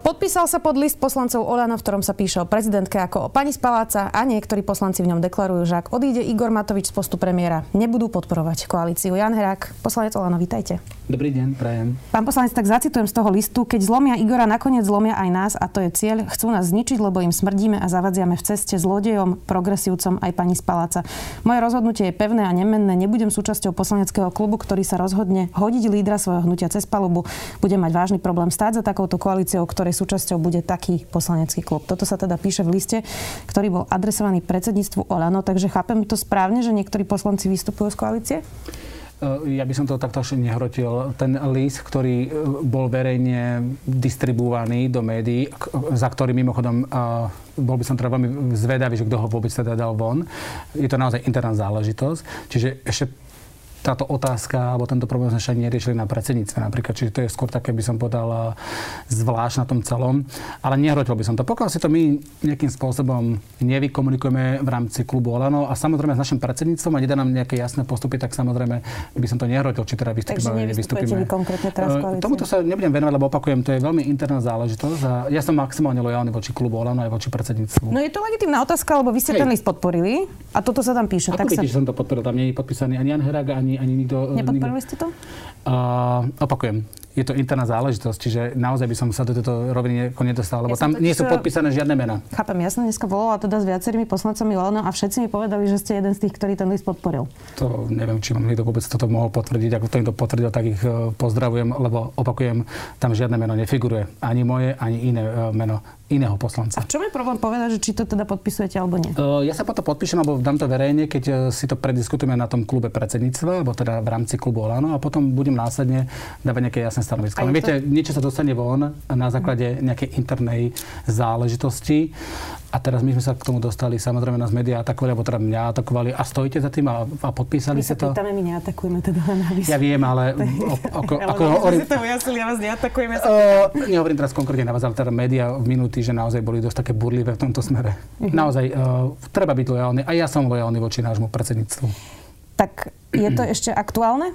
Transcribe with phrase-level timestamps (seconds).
[0.00, 3.52] Podpísal sa pod list poslancov Olano, v ktorom sa píše o prezidentke ako o pani
[3.52, 7.20] z paláca a niektorí poslanci v ňom deklarujú, že ak odíde Igor Matovič z postu
[7.20, 9.12] premiéra, nebudú podporovať koalíciu.
[9.12, 10.80] Jan Herák, poslanec Olano, vítajte.
[11.10, 11.98] Dobrý deň, prajem.
[12.14, 13.66] Pán poslanec, tak zacitujem z toho listu.
[13.66, 16.22] Keď zlomia Igora, nakoniec zlomia aj nás a to je cieľ.
[16.30, 20.62] Chcú nás zničiť, lebo im smrdíme a zavadziame v ceste zlodejom, progresívcom aj pani z
[20.62, 21.02] paláca.
[21.42, 22.94] Moje rozhodnutie je pevné a nemenné.
[22.94, 27.26] Nebudem súčasťou poslaneckého klubu, ktorý sa rozhodne hodiť lídra svojho hnutia cez palubu.
[27.58, 31.82] Budem mať vážny problém stáť za takouto koalíciou, ktorej súčasťou bude taký poslanecký klub.
[31.82, 33.02] Toto sa teda píše v liste,
[33.50, 35.42] ktorý bol adresovaný predsedníctvu Olano.
[35.42, 38.36] Takže chápem to správne, že niektorí poslanci vystupujú z koalície?
[39.20, 41.10] Eh, ja by som to takto ešte nehrotil.
[41.18, 42.30] Ten list, ktorý eh,
[42.62, 45.50] bol verejne distribuovaný do médií,
[45.92, 49.76] za ktorý mimochodom eh, bol by som teda veľmi zvedavý, že kto ho vôbec teda
[49.76, 50.24] dal von.
[50.72, 52.48] Je to naozaj interná záležitosť.
[52.48, 53.10] Čiže ešte
[53.80, 56.94] táto otázka alebo tento problém sme však neriešili na predsedníctve napríklad.
[56.96, 58.54] Čiže to je skôr také, by som povedal,
[59.08, 60.24] zvlášť na tom celom.
[60.60, 61.44] Ale nehrotil by som to.
[61.44, 66.38] Pokiaľ si to my nejakým spôsobom nevykomunikujeme v rámci klubu Olano a samozrejme s našim
[66.38, 68.80] predsedníctvom a nedá nám nejaké jasné postupy, tak samozrejme
[69.16, 71.24] by som to nehrotil, či teda vystúpime alebo nevystúpime.
[71.28, 75.12] konkrétne teraz uh, Tomuto sa nebudem venovať, lebo opakujem, to je veľmi interná záležitosť a
[75.28, 77.92] ja som maximálne lojálny voči klubu Olano aj voči predsedníctvu.
[77.92, 79.40] No je to legitimná otázka, lebo vy ste Hej.
[79.44, 81.30] ten list podporili a toto sa tam píše.
[81.30, 81.70] Ako tak viete, sa...
[81.70, 82.24] že som to podporil?
[82.24, 84.34] Tam nie je podpísaný ani Jan Herák, ani ani, ani nikto...
[84.34, 85.06] Nepodporili ste to?
[85.60, 90.64] Uh, opakujem, je to interná záležitosť, čiže naozaj by som sa do tejto roviny nedostal,
[90.64, 92.24] lebo ja tam nie sú podpísané žiadne mená.
[92.32, 95.76] Chápem, ja som dneska volala teda s viacerými poslancami Olano a všetci mi povedali, že
[95.76, 97.28] ste jeden z tých, ktorý ten list podporil.
[97.60, 99.70] To neviem, či mám niekto vôbec toto mohol potvrdiť.
[99.76, 102.64] Ak to niekto potvrdil, tak ich e, pozdravujem, lebo opakujem,
[102.96, 104.08] tam žiadne meno nefiguruje.
[104.24, 106.82] Ani moje, ani iné e, meno iného poslanca.
[106.82, 109.14] A v čom je problém povedať, že či to teda podpisujete alebo nie?
[109.14, 112.50] Uh, ja sa potom podpíšem, alebo dám to verejne, keď uh, si to prediskutujeme na
[112.50, 116.10] tom klube predsedníctva, alebo teda v rámci klubu Olano a potom budem následne
[116.42, 117.38] dávať nejaké jasné stanovisko.
[117.40, 120.74] Ale viete, niečo sa dostane von na základe nejakej internej
[121.06, 122.10] záležitosti
[122.70, 125.60] a teraz my sme sa k tomu dostali, samozrejme nás médiá atakovali, alebo teda mňa
[125.74, 128.10] atakovali a stojíte za tým a, a podpísali ste to?
[128.10, 130.38] My sa pýtame, my neatakujeme teda len Ja viem, ale...
[131.02, 133.14] ako, ako, ale si to ujasnili, ja vás neatakujeme.
[133.18, 136.86] Uh, nehovorím teraz konkrétne na vás, ale teda médiá v minúty, že naozaj boli dosť
[136.86, 137.98] také burlivé v tomto smere.
[138.22, 138.30] Uh-huh.
[138.30, 141.90] Naozaj, uh, treba byť lojálny a ja som lojálny voči nášmu predsedníctvu.
[142.54, 144.30] Tak je to ešte aktuálne?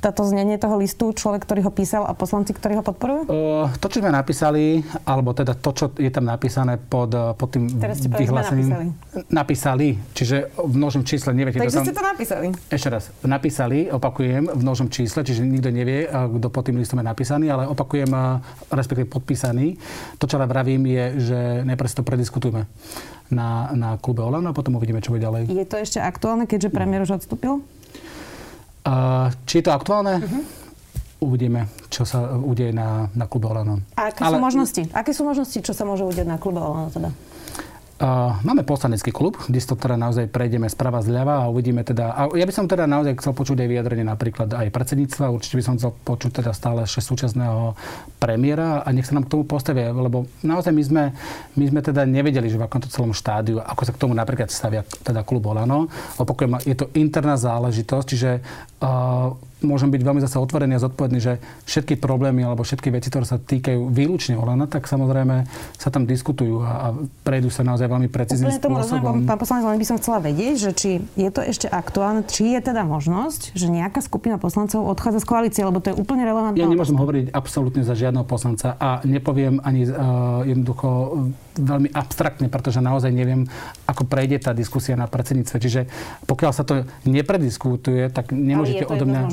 [0.00, 3.28] Táto znenie toho listu, človek, ktorý ho písal a poslanci, ktorí ho podporujú?
[3.28, 7.48] Uh, to, čo sme napísali, alebo teda to, čo je tam napísané pod, eh, pod
[7.52, 8.68] tým Teraz vyhlásením.
[8.72, 8.88] Napísali.
[9.28, 9.88] napísali.
[10.16, 11.60] Čiže v množnom čísle neviete.
[11.60, 11.84] Takže tam...
[11.84, 12.46] ste to napísali.
[12.72, 13.12] Ešte raz.
[13.20, 17.52] Napísali, opakujem, v množnom čísle, čiže nikto nevie, eh, kto pod tým listom je napísaný,
[17.52, 18.08] ale opakujem,
[18.72, 19.76] respektíve podpísaný.
[20.16, 21.38] To, čo ale vravím, je, že
[21.68, 22.64] najprv to prediskutujeme
[23.30, 25.52] na, na klube Olano a potom uvidíme, čo bude ďalej.
[25.52, 27.62] Je to ešte aktuálne, keďže premiér už odstúpil?
[28.80, 30.24] Uh, či je to aktuálne?
[30.24, 30.42] Uh-huh.
[31.20, 33.84] Uvidíme, čo sa udeje na, na klube Olano.
[34.00, 34.36] A aké Ale...
[34.36, 34.82] sú možnosti?
[34.96, 37.12] Aké sú možnosti, čo sa môže udeť na klube Olano teda?
[38.40, 42.48] Máme poslanecký klub, kde to teda naozaj prejdeme sprava zľava a uvidíme teda, a ja
[42.48, 45.92] by som teda naozaj chcel počuť aj vyjadrenie napríklad aj predsedníctva, určite by som chcel
[46.08, 47.76] počuť teda stále ešte súčasného
[48.16, 51.04] premiéra a nech sa nám k tomu postavia, lebo naozaj my sme,
[51.60, 54.80] my sme teda nevedeli, že v akomto celom štádiu, ako sa k tomu napríklad stavia
[55.04, 55.92] teda klub Olano.
[56.16, 58.30] Opakujem, je to interná záležitosť, čiže
[58.80, 61.32] uh, môžem byť veľmi zase otvorený a zodpovedný, že
[61.68, 65.44] všetky problémy alebo všetky veci, ktoré sa týkajú výlučne Olana, tak samozrejme
[65.76, 66.86] sa tam diskutujú a, a
[67.24, 69.24] prejdú sa naozaj veľmi precízným spôsobom.
[69.24, 72.56] Rozumiem, pán poslanec, len by som chcela vedieť, že či je to ešte aktuálne, či
[72.56, 76.60] je teda možnosť, že nejaká skupina poslancov odchádza z koalície, lebo to je úplne relevantné.
[76.60, 80.88] Ja nemôžem hovoriť absolútne za žiadneho poslanca a nepoviem ani uh, jednoducho
[81.60, 83.44] veľmi abstraktne, pretože naozaj neviem,
[83.84, 85.56] ako prejde tá diskusia na predsedníctve.
[85.60, 85.80] Čiže
[86.24, 89.28] pokiaľ sa to neprediskutuje, tak nemôžete odo mňa...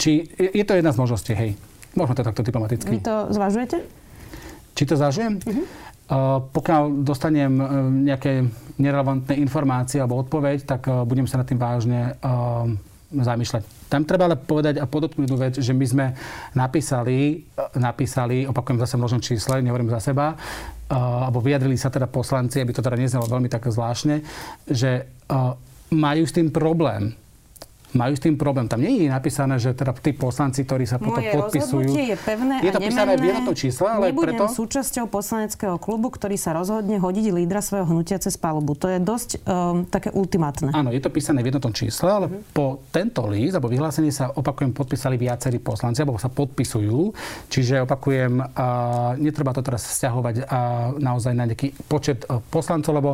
[0.00, 1.52] Či, je to jedna z možností, hej.
[1.96, 2.88] Môžeme to takto diplomaticky.
[2.88, 3.84] Vy to zvažujete?
[4.76, 5.40] Či to zvažujem?
[5.40, 5.64] Uh-huh.
[6.06, 8.46] Uh, pokiaľ dostanem uh, nejaké
[8.78, 12.68] nerelevantné informácie alebo odpoveď, tak uh, budem sa nad tým vážne uh,
[13.10, 13.90] zamýšľať.
[13.90, 16.06] Tam treba ale povedať a podotknúť vec, že my sme
[16.58, 17.46] napísali,
[17.78, 20.34] napísali, opakujem zase v množnom čísle, nehovorím za seba,
[20.90, 24.26] alebo vyjadrili sa teda poslanci, aby to teda neznelo veľmi tak zvláštne,
[24.66, 25.06] že
[25.94, 27.14] majú s tým problém.
[27.96, 28.68] Majú s tým problém.
[28.68, 31.90] Tam nie je napísané, že teda tí poslanci, ktorí sa potom Moje podpisujú...
[31.96, 34.44] je pevné je to a písané v jednotnom čísle, ale Nebudem preto...
[34.52, 38.76] súčasťou poslaneckého klubu, ktorý sa rozhodne hodiť lídra svojho hnutia cez palubu.
[38.76, 40.70] To je dosť um, také ultimátne.
[40.76, 42.52] Áno, je to písané v jednotnom čísle, ale Mhm.
[42.52, 47.14] po tento list, alebo vyhlásenie sa opakujem, podpísali viacerí poslanci, alebo sa podpisujú.
[47.48, 48.66] Čiže opakujem, a
[49.16, 50.60] netreba to teraz vzťahovať a
[50.98, 53.10] naozaj na nejaký počet e, poslancov, lebo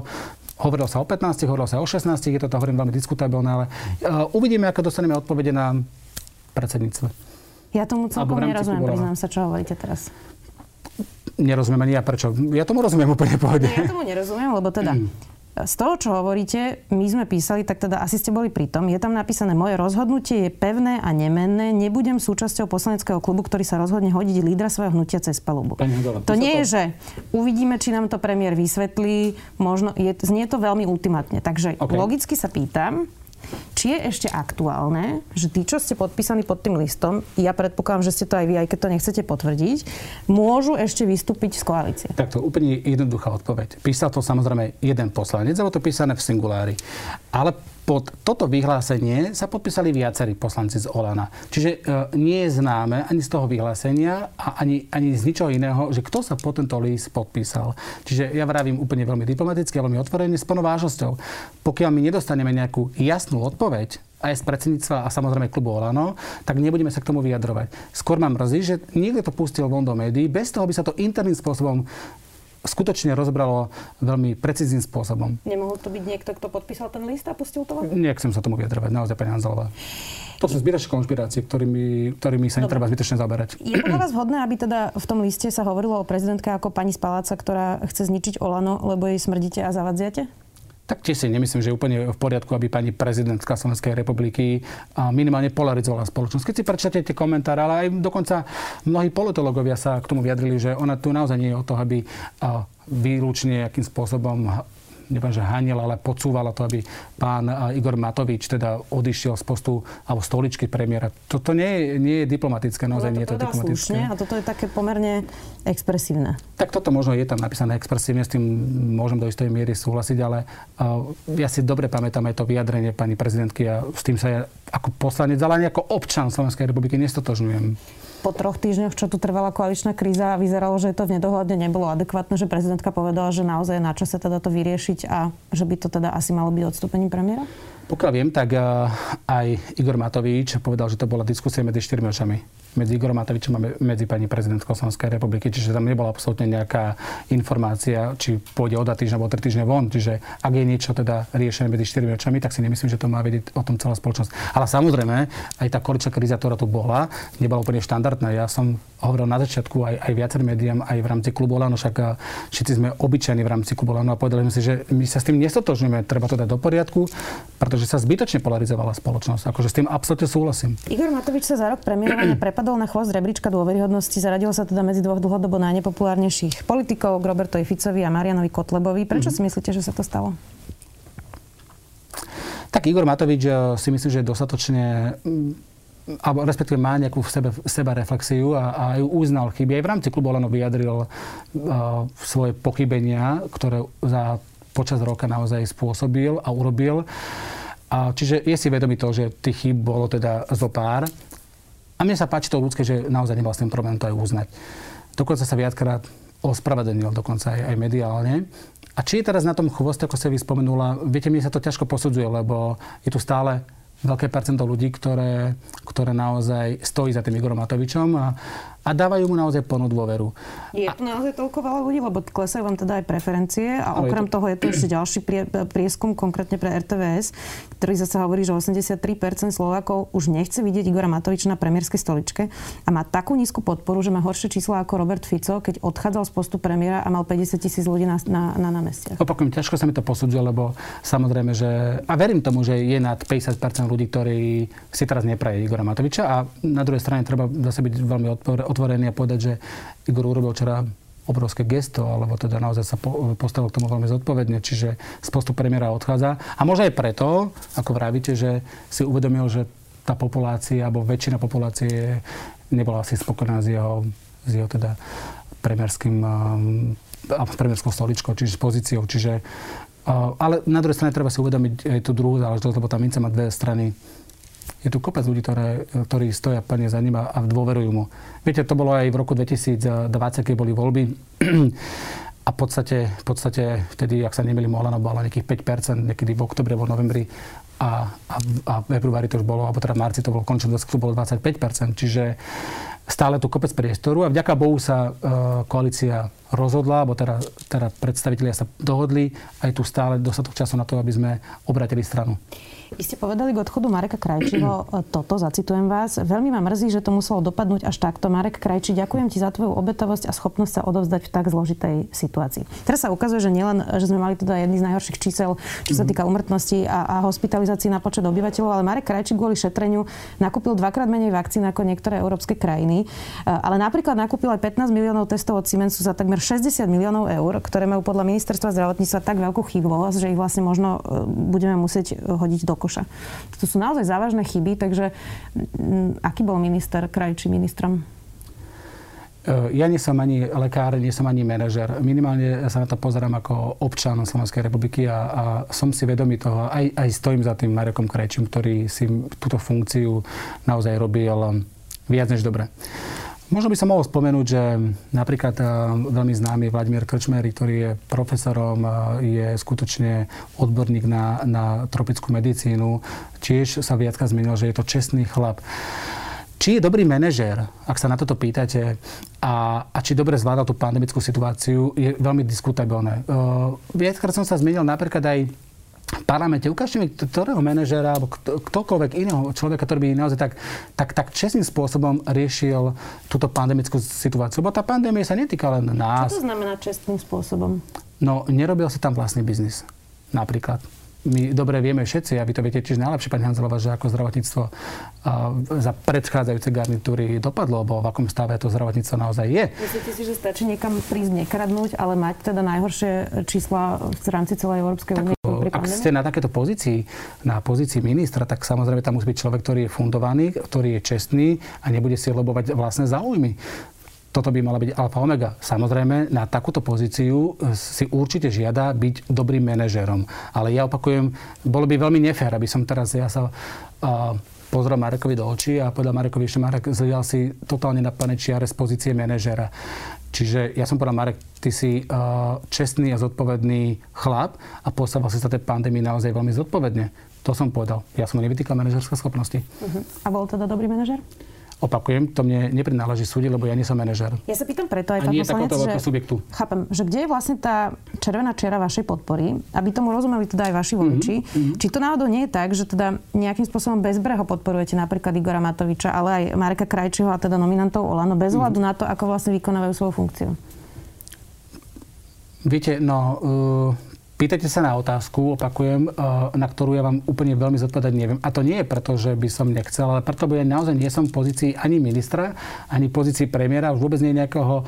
[0.62, 3.64] Hovorilo sa o 15, hovorilo sa o 16, je to, to hovorím veľmi diskutabilné, ale
[4.06, 5.74] uh, uvidíme, ako dostaneme odpovede na
[6.54, 7.10] predsedníctve.
[7.74, 10.12] Ja tomu celkom nerozumiem, priznám sa, čo hovoríte teraz.
[11.40, 12.30] Nerozumiem ani ja prečo.
[12.54, 13.66] Ja tomu rozumiem úplne pohode.
[13.66, 14.94] Ja tomu nerozumiem, lebo teda
[15.52, 18.88] z toho, čo hovoríte, my sme písali, tak teda asi ste boli pri tom.
[18.88, 21.76] Je tam napísané, moje rozhodnutie je pevné a nemenné.
[21.76, 25.76] Nebudem súčasťou poslaneckého klubu, ktorý sa rozhodne hodiť lídra svojho hnutia cez palubu.
[25.76, 26.82] Hodová, To nie to- je, že
[27.30, 29.36] uvidíme, či nám to premiér vysvetlí.
[29.60, 31.44] Možno, je, znie to veľmi ultimátne.
[31.44, 31.92] Takže OK.
[31.92, 33.04] logicky sa pýtam,
[33.82, 38.14] či je ešte aktuálne, že tí, čo ste podpísaní pod tým listom, ja predpokladám, že
[38.14, 39.78] ste to aj vy, aj keď to nechcete potvrdiť,
[40.30, 42.08] môžu ešte vystúpiť z koalície.
[42.14, 43.82] Takto úplne jednoduchá odpoveď.
[43.82, 46.78] Písal to samozrejme jeden poslanec, alebo to písané v singulári.
[47.34, 51.26] Ale pod toto vyhlásenie sa podpísali viacerí poslanci z Olana.
[51.50, 51.78] Čiže e,
[52.14, 56.22] nie je známe ani z toho vyhlásenia a ani, ani z ničoho iného, že kto
[56.22, 57.74] sa pod tento list podpísal.
[58.06, 61.18] Čiže ja vravím úplne veľmi diplomaticky a veľmi otvorene, s plnou vážnosťou.
[61.66, 66.14] Pokiaľ my nedostaneme nejakú jasnú odpoveď, aj z predsedníctva a samozrejme klubu Olano,
[66.46, 67.74] tak nebudeme sa k tomu vyjadrovať.
[67.90, 70.94] Skôr ma mrzí, že niekto to pustil von do médií, bez toho by sa to
[70.94, 71.82] interným spôsobom
[72.62, 75.42] skutočne rozbralo veľmi precíznym spôsobom.
[75.42, 77.82] Nemohol to byť niekto, kto podpísal ten list a pustil to?
[77.90, 79.66] Nechcem sa tomu vyjadrovať, naozaj, pani Hanzelová.
[80.38, 83.58] To sú zbytočné konšpirácie, ktorými, ktorými sa netreba zbytočne zaberať.
[83.62, 86.90] Je podľa vás vhodné, aby teda v tom liste sa hovorilo o prezidentke ako pani
[86.94, 90.30] Spaláca, ktorá chce zničiť Olano, lebo jej smrdíte a zavadziate?
[90.92, 94.60] Tak tiež si nemyslím, že je úplne v poriadku, aby pani prezidentka Slovenskej republiky
[95.08, 96.44] minimálne polarizovala spoločnosť.
[96.44, 98.44] Keď si prečítate tie komentáre, ale aj dokonca
[98.84, 102.04] mnohí politológovia sa k tomu vyjadrili, že ona tu naozaj nie je o to, aby
[102.92, 104.52] výlučne akým spôsobom
[105.12, 106.80] neviem, že hanil, ale podsúvala to, aby
[107.20, 111.12] pán a, Igor Matovič teda odišiel z postu alebo stoličky premiéra.
[111.28, 113.92] Toto nie nie je diplomatické, naozaj nie je to diplomatické.
[113.92, 115.28] slušne a toto je také pomerne
[115.68, 116.40] expresívne.
[116.56, 118.42] Tak toto možno je tam napísané expresívne, s tým
[118.96, 120.48] môžem do istej miery súhlasiť, ale
[120.80, 124.40] uh, ja si dobre pamätám aj to vyjadrenie pani prezidentky a s tým sa ja
[124.72, 127.76] ako poslanec, ale ani ako občan Slovenskej republiky nestotožňujem.
[128.22, 132.38] Po troch týždňoch, čo tu trvala koaličná kríza, vyzeralo, že to v nedohľadne nebolo adekvátne,
[132.38, 135.90] že prezidentka povedala, že naozaj je na čase teda to vyriešiť a že by to
[135.90, 137.44] teda asi malo byť odstúpením premiéra?
[137.90, 138.88] Pokiaľ viem, tak uh,
[139.26, 142.61] aj Igor Matovič povedal, že to bola diskusia medzi štyrmi očami.
[142.72, 145.52] Medzi Igorom Matovičom a me- medzi pani prezidentkou Slovenskej republiky.
[145.52, 146.96] Čiže tam nebola absolútne nejaká
[147.28, 149.92] informácia, či pôjde o dva týždne alebo tri týždne von.
[149.92, 153.20] Čiže ak je niečo teda riešené medzi štyrmi očami, tak si nemyslím, že to má
[153.20, 154.56] vedieť o tom celá spoločnosť.
[154.56, 155.16] Ale samozrejme,
[155.60, 158.32] aj tá koaličná kríza, ktorá tu bola, nebola úplne štandardná.
[158.32, 161.94] Ja som hovoril na začiatku aj, aj viacerým médiám, aj v rámci klubu Olano, však
[162.54, 165.26] všetci sme obyčajní v rámci klubu Olano a povedali sme si, že my sa s
[165.26, 167.10] tým nestotožňujeme, treba to dať do poriadku,
[167.58, 169.50] pretože sa zbytočne polarizovala spoločnosť.
[169.50, 170.78] Akože s tým absolútne súhlasím.
[170.86, 175.18] Igor Matovič sa za rok premiérovania na chvost rebríčka dôveryhodnosti, zaradil sa teda medzi dvoch
[175.18, 179.02] dlhodobo najnepopulárnejších politikov, k Robertovi Ficovi a Marianovi Kotlebovi.
[179.04, 180.38] Prečo si myslíte, že sa to stalo?
[182.72, 184.84] Tak Igor Matovič eh, si myslím, že je dostatočne
[185.26, 185.72] mm,
[186.02, 189.78] alebo respektíve má nejakú v sebe, seba reflexiu a, a aj uznal chyby.
[189.78, 191.06] Aj v rámci klubu Olano vyjadril uh,
[192.18, 194.42] svoje pochybenia, ktoré za
[194.74, 197.06] počas roka naozaj spôsobil a urobil.
[197.92, 201.06] A, čiže je si vedomý toho, že tých chýb bolo teda zo pár.
[202.02, 204.46] A mne sa páči to ľudské, že naozaj nemal s tým problém to aj uznať.
[205.14, 206.02] Dokonca sa viackrát
[206.42, 208.50] ospravedlnil, dokonca aj, aj mediálne.
[208.98, 211.62] A či je teraz na tom chvoste, ako ste vy spomenula, viete, mne sa to
[211.62, 212.74] ťažko posudzuje, lebo
[213.06, 213.62] je tu stále
[214.02, 215.54] veľké percento ľudí, ktoré,
[215.86, 218.34] ktoré naozaj stojí za tým Igorom Matovičom a,
[218.82, 220.34] a dávajú mu naozaj plnú dôveru.
[220.74, 224.26] Je tu naozaj toľko veľa ľudí, lebo klesajú vám teda aj preferencie a Ale okrem
[224.26, 227.30] to- toho je tu ešte ďalší prie, prieskum, konkrétne pre RTVS,
[227.78, 232.50] ktorý zase hovorí, že 83% Slovákov už nechce vidieť Igora Matoviča na premiérskej stoličke
[232.82, 236.32] a má takú nízku podporu, že má horšie čísla ako Robert Fico, keď odchádzal z
[236.34, 239.22] postu premiéra a mal 50 tisíc ľudí na, na, na námestiach.
[239.22, 242.02] Opakujem, ťažko sa mi to posudzuje, lebo samozrejme, že...
[242.02, 246.36] A verím tomu, že je nad 50% ľudí, ktorí si teraz nepraje Igora Matoviča a
[246.64, 249.52] na druhej strane treba zase byť veľmi otvor- otvorený a povedať, že
[250.08, 250.82] Igor urobil včera
[251.22, 255.54] obrovské gesto, alebo teda naozaj sa po, postavil k tomu veľmi zodpovedne, čiže z postu
[255.54, 256.34] premiéra odchádza.
[256.58, 259.70] A možno aj preto, ako vravíte, že si uvedomil, že
[260.02, 262.18] tá populácia, alebo väčšina populácie
[262.74, 264.02] nebola asi spokojná s jeho,
[264.42, 264.98] s jeho teda
[265.62, 266.30] premiérským um,
[267.30, 269.06] a premiérskou stoličkou, čiže s pozíciou.
[269.06, 269.38] Čiže,
[270.10, 273.22] uh, ale na druhej strane treba si uvedomiť aj tú druhú záležitosť, lebo tá mince
[273.22, 273.94] má dve strany.
[274.82, 278.04] Je tu kopec ľudí, ktoré, ktorí stoja plne za ním a, dôverujú mu.
[278.42, 280.10] Viete, to bolo aj v roku 2020,
[280.42, 281.02] keď boli voľby.
[282.42, 286.42] A v podstate, v podstate vtedy, ak sa nemili Molano, bola nejakých 5%, niekedy v
[286.42, 287.22] oktobre, v novembri
[287.78, 290.74] a, a, a v februári to už bolo, alebo teda v marci to bolo končné,
[290.74, 291.38] to bolo 25%.
[291.94, 292.34] Čiže
[293.06, 295.30] stále tu kopec priestoru a vďaka Bohu sa e,
[295.66, 300.86] koalícia rozhodla, alebo teda, teda predstavitelia sa dohodli a je tu stále dostatok času na
[300.86, 301.30] to, aby sme
[301.66, 302.38] obratili stranu.
[302.92, 304.84] Vy ste povedali k odchodu Mareka Krajčího
[305.14, 306.20] toto, zacitujem vás.
[306.20, 308.28] Veľmi ma mrzí, že to muselo dopadnúť až takto.
[308.28, 312.68] Marek Krajčí, ďakujem ti za tvoju obetovosť a schopnosť sa odovzdať v tak zložitej situácii.
[312.84, 315.56] Teraz sa ukazuje, že nielen, že sme mali teda jedný z najhorších čísel,
[315.88, 316.08] čo sa mhm.
[316.12, 320.04] týka umrtnosti a, a hospitalizácií na počet obyvateľov, ale Marek Krajčí kvôli šetreniu
[320.36, 323.08] nakúpil dvakrát menej vakcín ako niektoré európske krajiny.
[323.48, 327.88] Ale napríklad nakúpil aj 15 miliónov testov od Siemensu za takmer 60 miliónov eur, ktoré
[327.88, 332.68] majú podľa ministerstva zdravotníctva tak veľkú chybovosť, že ich vlastne možno e, budeme musieť hodiť
[332.68, 333.06] do koša.
[333.62, 335.14] To sú naozaj závažné chyby, takže
[335.78, 338.02] m, aký bol minister Krajčí ministrom?
[339.46, 342.02] E, ja nie som ani lekár, nie som ani manažer.
[342.02, 346.66] Minimálne sa na to pozerám ako občan Slovenskej republiky a, a som si vedomý toho,
[346.66, 349.06] aj, aj stojím za tým Marekom Krajčím, ktorý si
[349.38, 350.26] túto funkciu
[350.66, 351.62] naozaj robil
[352.10, 352.66] viac než dobre.
[353.52, 354.62] Možno by som mohol spomenúť, že
[355.12, 355.66] napríklad eh,
[356.08, 360.24] veľmi známy Vladimír Krčmery, ktorý je profesorom, eh, je skutočne
[360.56, 363.04] odborník na, na tropickú medicínu,
[363.44, 365.60] tiež sa viacka zmenil, že je to čestný chlap.
[366.62, 367.58] Či je dobrý manažér,
[367.90, 368.94] ak sa na toto pýtate,
[369.42, 373.26] a, a či dobre zvládal tú pandemickú situáciu, je veľmi diskutabilné.
[373.26, 375.50] Uh, viackrát som sa zmenil napríklad aj
[376.28, 376.68] parlamente.
[376.68, 380.52] Ukážte mi, ktorého manažera alebo ktokoľvek iného človeka, ktorý by naozaj tak,
[380.92, 382.92] tak, tak čestným spôsobom riešil
[383.32, 384.60] túto pandemickú situáciu.
[384.60, 386.28] Lebo tá pandémia sa netýka len nás.
[386.32, 387.80] Čo to znamená čestným spôsobom?
[388.20, 389.82] No, nerobil si tam vlastný biznis.
[390.30, 390.84] Napríklad
[391.22, 394.62] my dobre vieme všetci, a vy to viete tiež najlepšie, pani Hanzelová, že ako zdravotníctvo
[395.70, 399.64] za predchádzajúce garnitúry dopadlo, lebo v akom stave to zdravotníctvo naozaj je.
[399.70, 403.12] Myslíte si, že stačí niekam prísť nekradnúť, ale mať teda najhoršie
[403.46, 405.38] čísla v rámci celej Európskej únie?
[405.72, 407.08] Ak ste na takéto pozícii,
[407.48, 411.48] na pozícii ministra, tak samozrejme tam musí byť človek, ktorý je fundovaný, ktorý je čestný
[411.80, 413.56] a nebude si lobovať vlastné záujmy
[414.32, 415.60] toto by mala byť alfa omega.
[415.60, 420.24] Samozrejme, na takúto pozíciu e, si určite žiada byť dobrým manažerom.
[420.56, 421.36] Ale ja opakujem,
[421.68, 424.32] bolo by veľmi nefér, aby som teraz ja sa uh,
[424.72, 428.64] pozrel Marekovi do očí a povedal Marekovi, že Marek zlial si totálne na plné čiare
[428.64, 429.68] z pozície manažera.
[430.32, 435.36] Čiže ja som povedal, Marek, ty si uh, čestný a zodpovedný chlap a postavil si
[435.36, 437.12] sa tej pandémii naozaj veľmi zodpovedne.
[437.44, 438.00] To som povedal.
[438.16, 439.60] Ja som nevytýkal manažerské schopnosti.
[439.60, 440.02] Uh-huh.
[440.24, 441.20] A bol teda dobrý manažer?
[441.82, 444.30] Opakujem, to mne neprináleží súdiť, lebo ja nie som manažer.
[444.46, 445.34] Ja sa pýtam preto aj, pán
[445.66, 446.06] poslanec, že...
[446.06, 446.38] subjektu.
[446.54, 450.74] Chápem, že kde je vlastne tá červená čiara vašej podpory, aby tomu rozumeli teda aj
[450.78, 451.34] vaši voliči.
[451.42, 451.74] Mm-hmm.
[451.82, 456.14] Či to náhodou nie je tak, že teda nejakým spôsobom bezbreho podporujete napríklad Igora Matoviča,
[456.14, 458.94] ale aj Mareka Krajčího a teda nominantov Olano, bez ohľadu mm-hmm.
[458.94, 460.48] na to, ako vlastne vykonávajú svoju funkciu?
[462.62, 464.11] Viete, no, uh,
[464.42, 466.14] Pýtate sa na otázku, opakujem, eh,
[466.58, 468.42] na ktorú ja vám úplne veľmi zodpovedať neviem.
[468.42, 471.06] A to nie je preto, že by som nechcel, ale preto, lebo ja naozaj nie
[471.14, 472.58] som v pozícii ani ministra,
[472.90, 474.82] ani pozícii premiéra, už vôbec nie nejakého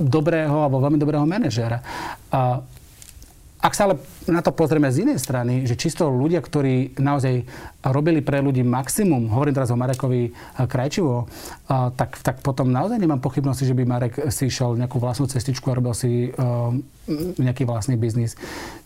[0.00, 1.84] dobrého alebo veľmi dobrého manažéra.
[3.58, 3.98] Ak sa ale
[4.30, 7.42] na to pozrieme z inej strany, že čisto ľudia, ktorí naozaj
[7.82, 11.26] robili pre ľudí maximum, hovorím teraz o Marekovi Krajčivo,
[11.68, 15.78] tak, tak potom naozaj nemám pochybnosti, že by Marek si išiel nejakú vlastnú cestičku a
[15.78, 16.30] robil si
[17.40, 18.36] nejaký vlastný biznis.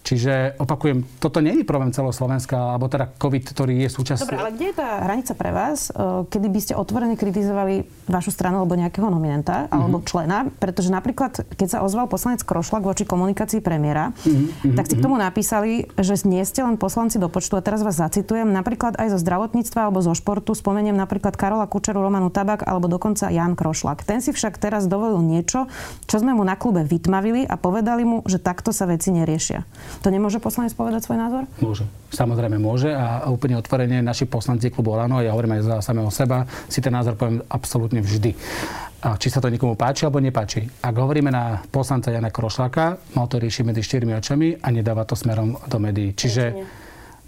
[0.06, 4.30] Čiže opakujem, toto nie je problém celoslovenska, alebo teda COVID, ktorý je súčasťou.
[4.30, 5.90] Dobre, ale kde je tá hranica pre vás,
[6.30, 9.74] kedy by ste otvorene kritizovali vašu stranu alebo nejakého nominanta mm-hmm.
[9.74, 10.46] alebo člena?
[10.58, 14.61] Pretože napríklad, keď sa ozval poslanec Krošlak voči komunikácii premiéra, mm-hmm.
[14.62, 17.58] Tak si k tomu napísali, že nie ste len poslanci do počtu.
[17.58, 18.46] A teraz vás zacitujem.
[18.46, 23.28] Napríklad aj zo zdravotníctva alebo zo športu spomeniem napríklad Karola Kučeru, Romanu Tabak alebo dokonca
[23.34, 24.06] Jan Krošlak.
[24.06, 25.66] Ten si však teraz dovolil niečo,
[26.06, 29.66] čo sme mu na klube vytmavili a povedali mu, že takto sa veci neriešia.
[30.06, 31.42] To nemôže poslanec povedať svoj názor?
[31.58, 31.84] Môže.
[32.12, 36.44] Samozrejme môže a úplne otvorene naši poslanci klubu Olano, ja hovorím aj za samého seba,
[36.68, 38.36] si ten názor poviem absolútne vždy
[39.18, 40.62] či sa to niekomu páči alebo nepáči.
[40.80, 45.18] Ak hovoríme na poslanca Jana Krošláka, mal to riešiť medzi štyrmi očami a nedáva to
[45.18, 46.14] smerom do médií.
[46.14, 46.44] Čiže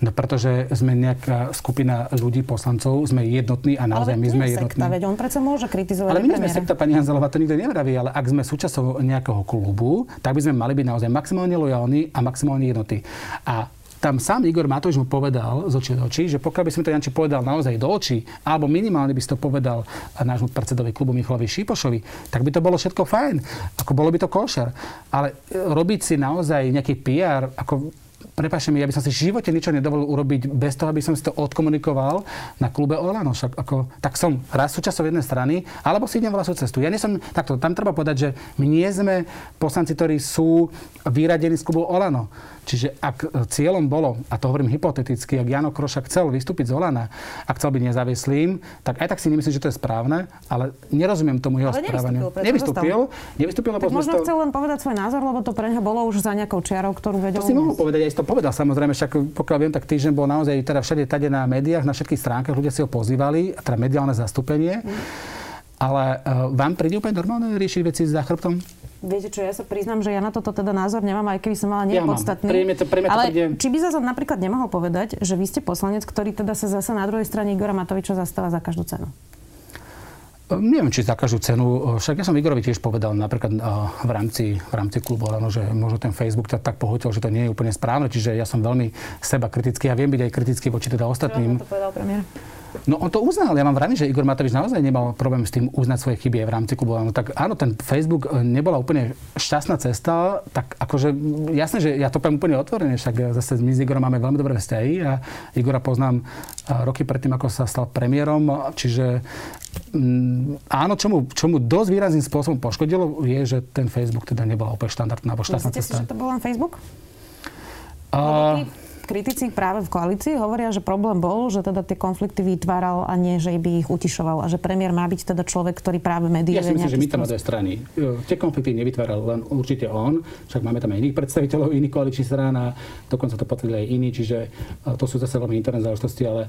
[0.02, 4.82] No pretože sme nejaká skupina ľudí, poslancov, sme jednotní a naozaj ale my sme jednotní.
[4.82, 7.56] Sekta, veď on predsa môže kritizovať Ale my nie sme sekta, pani Hanzelová, to nikto
[7.56, 12.10] nevraví, ale ak sme súčasťou nejakého klubu, tak by sme mali byť naozaj maximálne lojálni
[12.10, 13.00] a maximálne jednotní.
[13.46, 13.70] A
[14.04, 16.92] tam sám Igor Matovič mu povedal z očí do očí, že pokiaľ by som to
[16.92, 19.80] Janči povedal naozaj do očí, alebo minimálne by si to povedal
[20.20, 23.40] nášmu predsedovi klubu Michalovi Šípošovi, tak by to bolo všetko fajn.
[23.80, 24.68] Ako bolo by to košer.
[25.08, 29.20] Ale e, robiť si naozaj nejaký PR, ako Prepašte mi, ja by som si v
[29.28, 32.24] živote ničo nedovolil urobiť bez toho, aby som si to odkomunikoval
[32.56, 33.36] na klube Olano.
[33.36, 36.80] Však ako, tak som raz súčasťou jednej strany, alebo si idem vlastnú cestu.
[36.80, 39.28] Ja nie som, takto, tam treba povedať, že my nie sme
[39.60, 40.72] poslanci, ktorí sú
[41.04, 42.32] vyradení z klubu Olano.
[42.64, 47.12] Čiže ak cieľom bolo, a to hovorím hypoteticky, ak Jano Kroša chcel vystúpiť z Olana
[47.44, 51.36] a chcel byť nezávislým, tak aj tak si nemyslím, že to je správne, ale nerozumiem
[51.44, 52.32] tomu jeho ale správaniu.
[52.40, 53.12] Nevystúpil.
[53.36, 54.24] Nevystúpil, lebo tak možno to...
[54.24, 57.20] chcel len povedať svoj názor, lebo to pre neho bolo už za nejakou čiarou, ktorú
[57.20, 57.44] vedel.
[57.44, 60.54] To si mohol povedať, aj to povedal samozrejme, však pokiaľ viem, tak týždeň bol naozaj
[60.62, 64.80] teda všade tade na médiách, na všetkých stránkach, ľudia si ho pozývali, teda mediálne zastúpenie.
[64.80, 65.42] Mm.
[65.74, 68.62] Ale uh, vám príde úplne normálne riešiť veci za chrbtom?
[69.04, 71.68] Viete čo, ja sa priznám, že ja na toto teda názor nemám, aj keby som
[71.76, 73.60] mala nie ja to, to Ale príde...
[73.60, 77.04] či by sa napríklad nemohol povedať, že vy ste poslanec, ktorý teda sa zase na
[77.04, 79.12] druhej strane Igora Matoviča zastáva za každú cenu?
[80.60, 81.96] Neviem, či za každú cenu.
[81.98, 83.54] Však ja som Igorovi tiež povedal napríklad
[84.04, 87.32] v rámci, v rámci klubu, ale že možno ten Facebook to tak pohotil, že to
[87.32, 88.12] nie je úplne správne.
[88.12, 88.90] Čiže ja som veľmi
[89.24, 91.58] seba kritický a viem byť aj kritický voči teda ostatným.
[91.58, 92.22] Čo to povedal premiér?
[92.84, 93.54] No on to uznal.
[93.54, 96.52] Ja vám vravím, že Igor Matovič naozaj nemal problém s tým uznať svoje chyby v
[96.52, 96.98] rámci klubu.
[96.98, 100.42] No tak áno, ten Facebook e, nebola úplne šťastná cesta.
[100.50, 101.14] Tak akože
[101.54, 104.58] jasné, že ja to poviem úplne otvorene, však zase my s Igorom máme veľmi dobré
[104.58, 105.22] vzťahy a
[105.54, 106.22] Igora poznám e,
[106.84, 108.74] roky predtým, ako sa stal premiérom.
[108.74, 109.22] Čiže
[109.94, 114.42] mm, áno, čo mu, čo mu dosť výrazným spôsobom poškodilo, je, že ten Facebook teda
[114.44, 115.70] nebola úplne štandardná alebo cesta.
[115.70, 116.76] Myslíte si, že to bol len Facebook?
[118.14, 118.62] Uh,
[119.06, 123.38] kritici práve v koalícii hovoria, že problém bol, že teda tie konflikty vytváral a nie,
[123.38, 124.44] že by ich utišoval.
[124.44, 126.56] A že premiér má byť teda človek, ktorý práve médií.
[126.56, 127.72] Ja si myslím, že my tam dve strany.
[128.28, 132.54] Tie konflikty nevytváral len určite on, však máme tam aj iných predstaviteľov iných koaličných strán
[132.56, 132.72] a
[133.10, 134.38] dokonca to potvrdili aj iní, čiže
[134.96, 136.48] to sú zase veľmi interné záležitosti, ale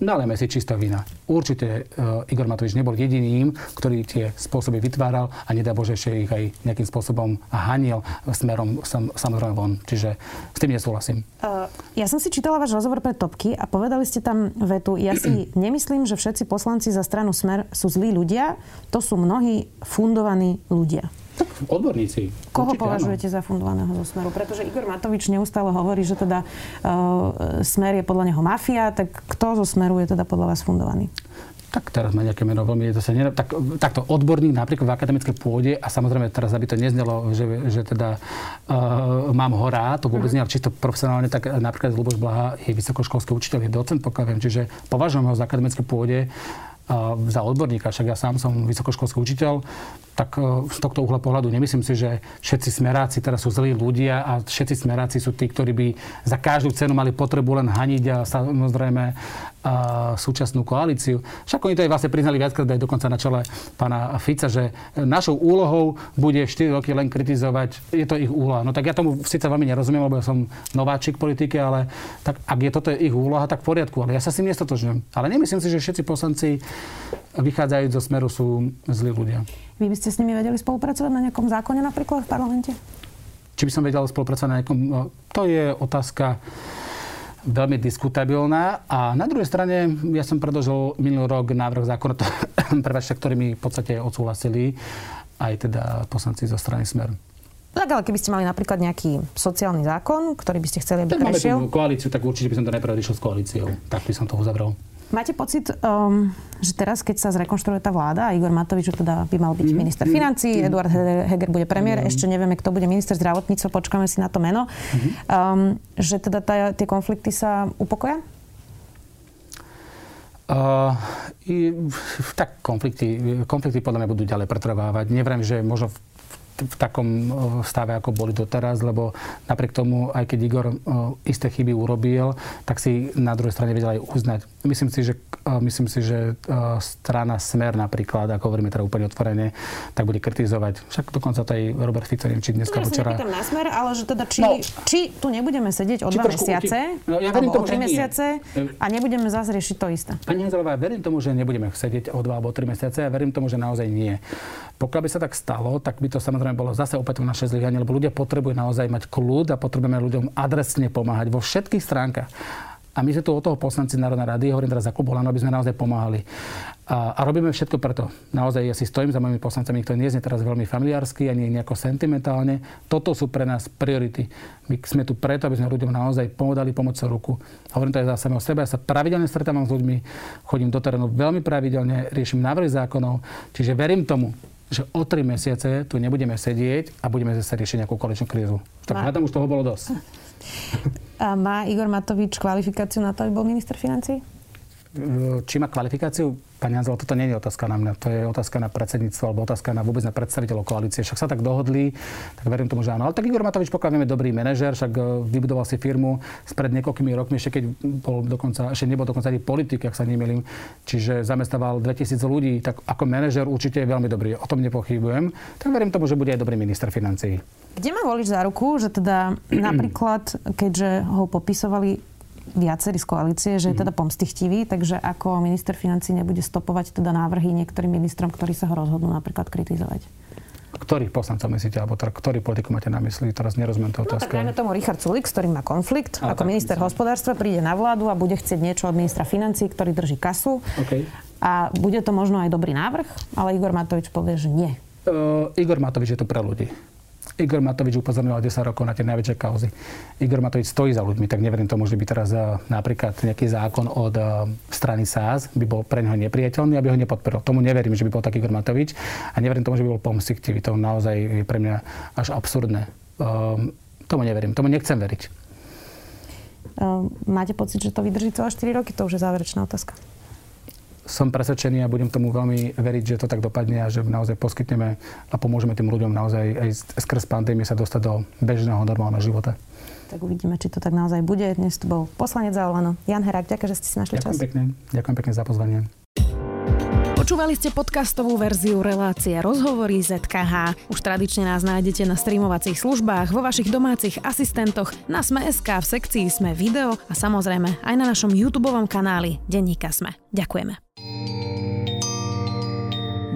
[0.00, 1.04] nalejme si čistá vina.
[1.28, 1.90] Určite
[2.28, 6.86] Igor Matovič nebol jediným, ktorý tie spôsoby vytváral a nedá Bože ešte ich aj nejakým
[6.86, 9.76] spôsobom hanil smerom sam, samozrejme von.
[9.84, 10.16] Čiže
[10.52, 11.26] s tým nesúhlasím.
[11.42, 15.12] Uh, ja som si čítala váš rozhovor pre Topky a povedali ste tam vetu, ja
[15.16, 18.56] si nemyslím, že všetci poslanci za stranu Smer sú zlí ľudia,
[18.88, 21.12] to sú mnohí fundovaní ľudia.
[21.62, 22.52] Odborníci.
[22.52, 23.34] Koho Určite, považujete áno.
[23.34, 24.28] za fundovaného zo Smeru?
[24.34, 29.62] Pretože Igor Matovič neustále hovorí, že teda uh, Smer je podľa neho mafia, tak kto
[29.62, 31.08] zo Smeru je teda podľa vás fundovaný?
[31.72, 35.72] Tak teraz má nejaké meno veľmi, sa ne, tak, takto odborník napríklad v akademickej pôde
[35.80, 40.28] a samozrejme teraz, aby to neznelo, že, že teda uh, mám ho rád, to vôbec
[40.36, 44.40] nie, ale čisto profesionálne, tak napríklad Luboš Blaha je vysokoškolský učiteľ, je docent, pokiaľ viem,
[44.44, 46.28] čiže považujem ho za akademickej pôde
[47.30, 49.62] za odborníka, však ja sám som vysokoškolský učiteľ,
[50.12, 54.26] tak e, z tohto uhla pohľadu nemyslím si, že všetci smeráci teraz sú zlí ľudia
[54.26, 55.86] a všetci smeráci sú tí, ktorí by
[56.26, 59.14] za každú cenu mali potrebu len haniť a samozrejme
[59.62, 59.74] a
[60.18, 61.22] súčasnú koalíciu.
[61.46, 63.40] Však oni to aj vlastne priznali viackrát aj dokonca na čele
[63.78, 68.66] pána Fica, že našou úlohou bude 4 roky len kritizovať, je to ich úloha.
[68.66, 71.86] No tak ja tomu síce veľmi nerozumiem, lebo ja som nováčik v politike, ale
[72.26, 74.02] tak ak je toto ich úloha, tak v poriadku.
[74.02, 75.14] Ale ja sa s tým nestotožňujem.
[75.14, 76.58] Ale nemyslím si, že všetci poslanci
[77.38, 79.46] vychádzajú zo smeru sú zlí ľudia.
[79.78, 82.70] Vy by ste s nimi vedeli spolupracovať na nejakom zákone napríklad v parlamente?
[83.56, 84.78] Či by som vedel spolupracovať na nejakom...
[84.90, 86.42] No, to je otázka
[87.46, 88.86] veľmi diskutabilná.
[88.86, 92.14] A na druhej strane, ja som predložil minulý rok návrh zákona,
[92.86, 94.74] prepačte, ktorý mi v podstate odsúhlasili
[95.42, 97.10] aj teda poslanci zo strany Smer.
[97.72, 101.24] Tak ale keby ste mali napríklad nejaký sociálny zákon, ktorý by ste chceli, aby tak
[101.24, 101.56] prešiel...
[101.56, 103.66] máme tú koalíciu, tak určite by som to najprv riešil s koalíciou.
[103.88, 104.76] Tak by som to uzavrel.
[105.12, 106.32] Máte pocit, um,
[106.64, 109.76] že teraz, keď sa zrekonštruuje tá vláda, a Igor Matovič teda by mal byť mm-hmm.
[109.76, 110.14] minister mhm.
[110.16, 110.68] financí, mm-hmm.
[110.72, 110.90] Eduard
[111.28, 112.12] Heger bude premiér, mm-hmm.
[112.16, 115.12] ešte nevieme, kto bude minister zdravotníctva, počkáme si na to meno, mm-hmm.
[115.28, 118.24] um, že teda tá, tie konflikty sa upokoja?
[120.52, 120.92] Uh,
[121.48, 121.72] i,
[122.36, 123.16] tak konflikty,
[123.48, 125.08] konflikty podľa mňa budú ďalej pretrvávať.
[125.08, 125.96] Neviem, že možno v
[126.62, 127.08] v takom
[127.66, 129.10] stave, ako boli doteraz, lebo
[129.50, 130.66] napriek tomu, aj keď Igor
[131.26, 134.40] isté chyby urobil, tak si na druhej strane vedel aj uznať.
[134.62, 136.38] Myslím si, že, myslím si, že
[136.78, 139.50] strana Smer napríklad, ako hovoríme teda úplne otvorene,
[139.92, 140.86] tak bude kritizovať.
[140.86, 143.18] Však dokonca to aj Robert Fico, neviem, či dneska no, včera...
[143.18, 147.18] na Smer, ale že teda či, no, či tu nebudeme sedieť o dva mesiace, no,
[147.18, 148.38] ja alebo tomu, o tri mesiace
[148.78, 150.12] a nebudeme zase riešiť to isté.
[150.22, 153.50] Pani Hanzelová, verím tomu, že nebudeme sedieť o dva alebo tri mesiace a verím tomu,
[153.50, 154.16] že naozaj nie.
[154.78, 157.96] Pokiaľ by sa tak stalo, tak by to samozrejme bolo zase opäť naše zlyhanie, lebo
[157.96, 162.28] ľudia potrebujú naozaj mať kľud a potrebujeme ľuďom adresne pomáhať vo všetkých stránkach.
[162.92, 165.48] A my sme tu od toho poslanci Národnej rady, hovorím teraz za klub aby sme
[165.48, 166.20] naozaj pomáhali.
[166.84, 168.12] A, a robíme všetko preto.
[168.36, 171.72] Naozaj ja si stojím za mojimi poslancami, to nie je teraz veľmi familiársky, ani nejako
[171.72, 172.60] sentimentálne.
[172.92, 174.28] Toto sú pre nás priority.
[174.68, 177.32] My sme tu preto, aby sme ľuďom naozaj pomodali pomocou ruku.
[177.72, 178.68] Hovorím to aj za samého seba.
[178.68, 179.96] Ja sa pravidelne stretávam s ľuďmi,
[180.44, 183.24] chodím do terénu veľmi pravidelne, riešim návrhy zákonov.
[183.56, 184.36] Čiže verím tomu,
[184.72, 188.56] že o tri mesiace tu nebudeme sedieť a budeme zase riešiť nejakú koaličnú krízu.
[188.88, 189.92] Tak na tom už toho bolo dosť.
[191.22, 194.18] A má Igor Matovič kvalifikáciu na to, aby bol minister financí?
[195.48, 198.68] Či má kvalifikáciu, pani Hanzel, toto nie je otázka na mňa, to je otázka na
[198.68, 201.00] predsedníctvo alebo otázka na vôbec na predstaviteľov koalície.
[201.00, 201.96] Však sa tak dohodli,
[202.36, 203.08] tak verím tomu, že áno.
[203.08, 205.00] Ale tak Igor Matovič pokiaľ vieme dobrý manažer, však e,
[205.32, 207.64] vybudoval si firmu spred niekoľkými rokmi, ešte keď
[208.04, 210.44] bol dokonca, ešte nebol dokonca ani politik, ak sa nemýlim,
[210.84, 215.32] čiže zamestnával 2000 ľudí, tak ako manažer určite je veľmi dobrý, o tom nepochybujem.
[215.56, 217.40] Tak verím tomu, že bude aj dobrý minister financií.
[217.72, 219.40] Kde má volič za ruku, že teda
[219.72, 222.11] napríklad, keďže ho popisovali
[222.54, 223.98] viacerí z koalície, že je teda mhm.
[223.98, 229.12] pomstichtivý, takže ako minister financí nebude stopovať teda návrhy niektorým ministrom, ktorí sa ho rozhodnú
[229.12, 230.04] napríklad kritizovať.
[230.72, 233.28] Ktorých poslancov myslíte, alebo teda, ktorý politiku máte na mysli?
[233.36, 234.24] Teraz nerozumiem to otázku.
[234.24, 236.24] No tak dajme tomu Richard Sulik, s ktorým má konflikt.
[236.24, 236.88] A, ako minister myslím.
[236.88, 240.64] hospodárstva príde na vládu a bude chcieť niečo od ministra financí, ktorý drží kasu.
[240.80, 241.04] Okay.
[241.44, 244.72] A bude to možno aj dobrý návrh, ale Igor Matovič povie, že nie.
[245.04, 246.72] Uh, Igor Matovič je to pre ľudí.
[247.42, 249.68] Igor Matovič upozorňoval 10 rokov na tie najväčšie kauzy.
[250.22, 253.90] Igor Matovič stojí za ľuďmi, tak neverím tomu, že by teraz uh, napríklad nejaký zákon
[253.90, 257.42] od uh, strany SAS by bol pre neho nepriateľný, aby ho nepodporil.
[257.42, 258.94] Tomu neverím, že by bol taký Igor Matovič
[259.34, 260.62] a neverím tomu, že by bol pomstiktivý.
[260.62, 261.76] To naozaj je pre mňa
[262.14, 262.86] až absurdné.
[263.18, 263.74] Um,
[264.06, 265.42] tomu neverím, tomu nechcem veriť.
[267.28, 268.96] Máte pocit, že to vydrží celé 4 roky?
[268.96, 269.92] To už je záverečná otázka
[271.06, 274.96] som presvedčený a budem tomu veľmi veriť, že to tak dopadne a že naozaj poskytneme
[275.30, 276.68] a pomôžeme tým ľuďom naozaj aj
[277.02, 279.58] skrz pandémie sa dostať do bežného normálneho života.
[280.12, 281.56] Tak uvidíme, či to tak naozaj bude.
[281.56, 283.00] Dnes tu bol poslanec za Olano.
[283.08, 284.42] Jan Herák, ďakujem, že ste si našli ďakujem čas.
[284.44, 284.62] Pekne.
[284.92, 285.78] Ďakujem pekne za pozvanie.
[287.22, 290.74] Počúvali ste podcastovú verziu relácie Rozhovory ZKH.
[290.90, 296.26] Už tradične nás nájdete na streamovacích službách, vo vašich domácich asistentoch, na Sme.sk, v sekcii
[296.26, 300.18] Sme video a samozrejme aj na našom YouTube kanáli Denníka Sme.
[300.34, 300.91] Ďakujeme.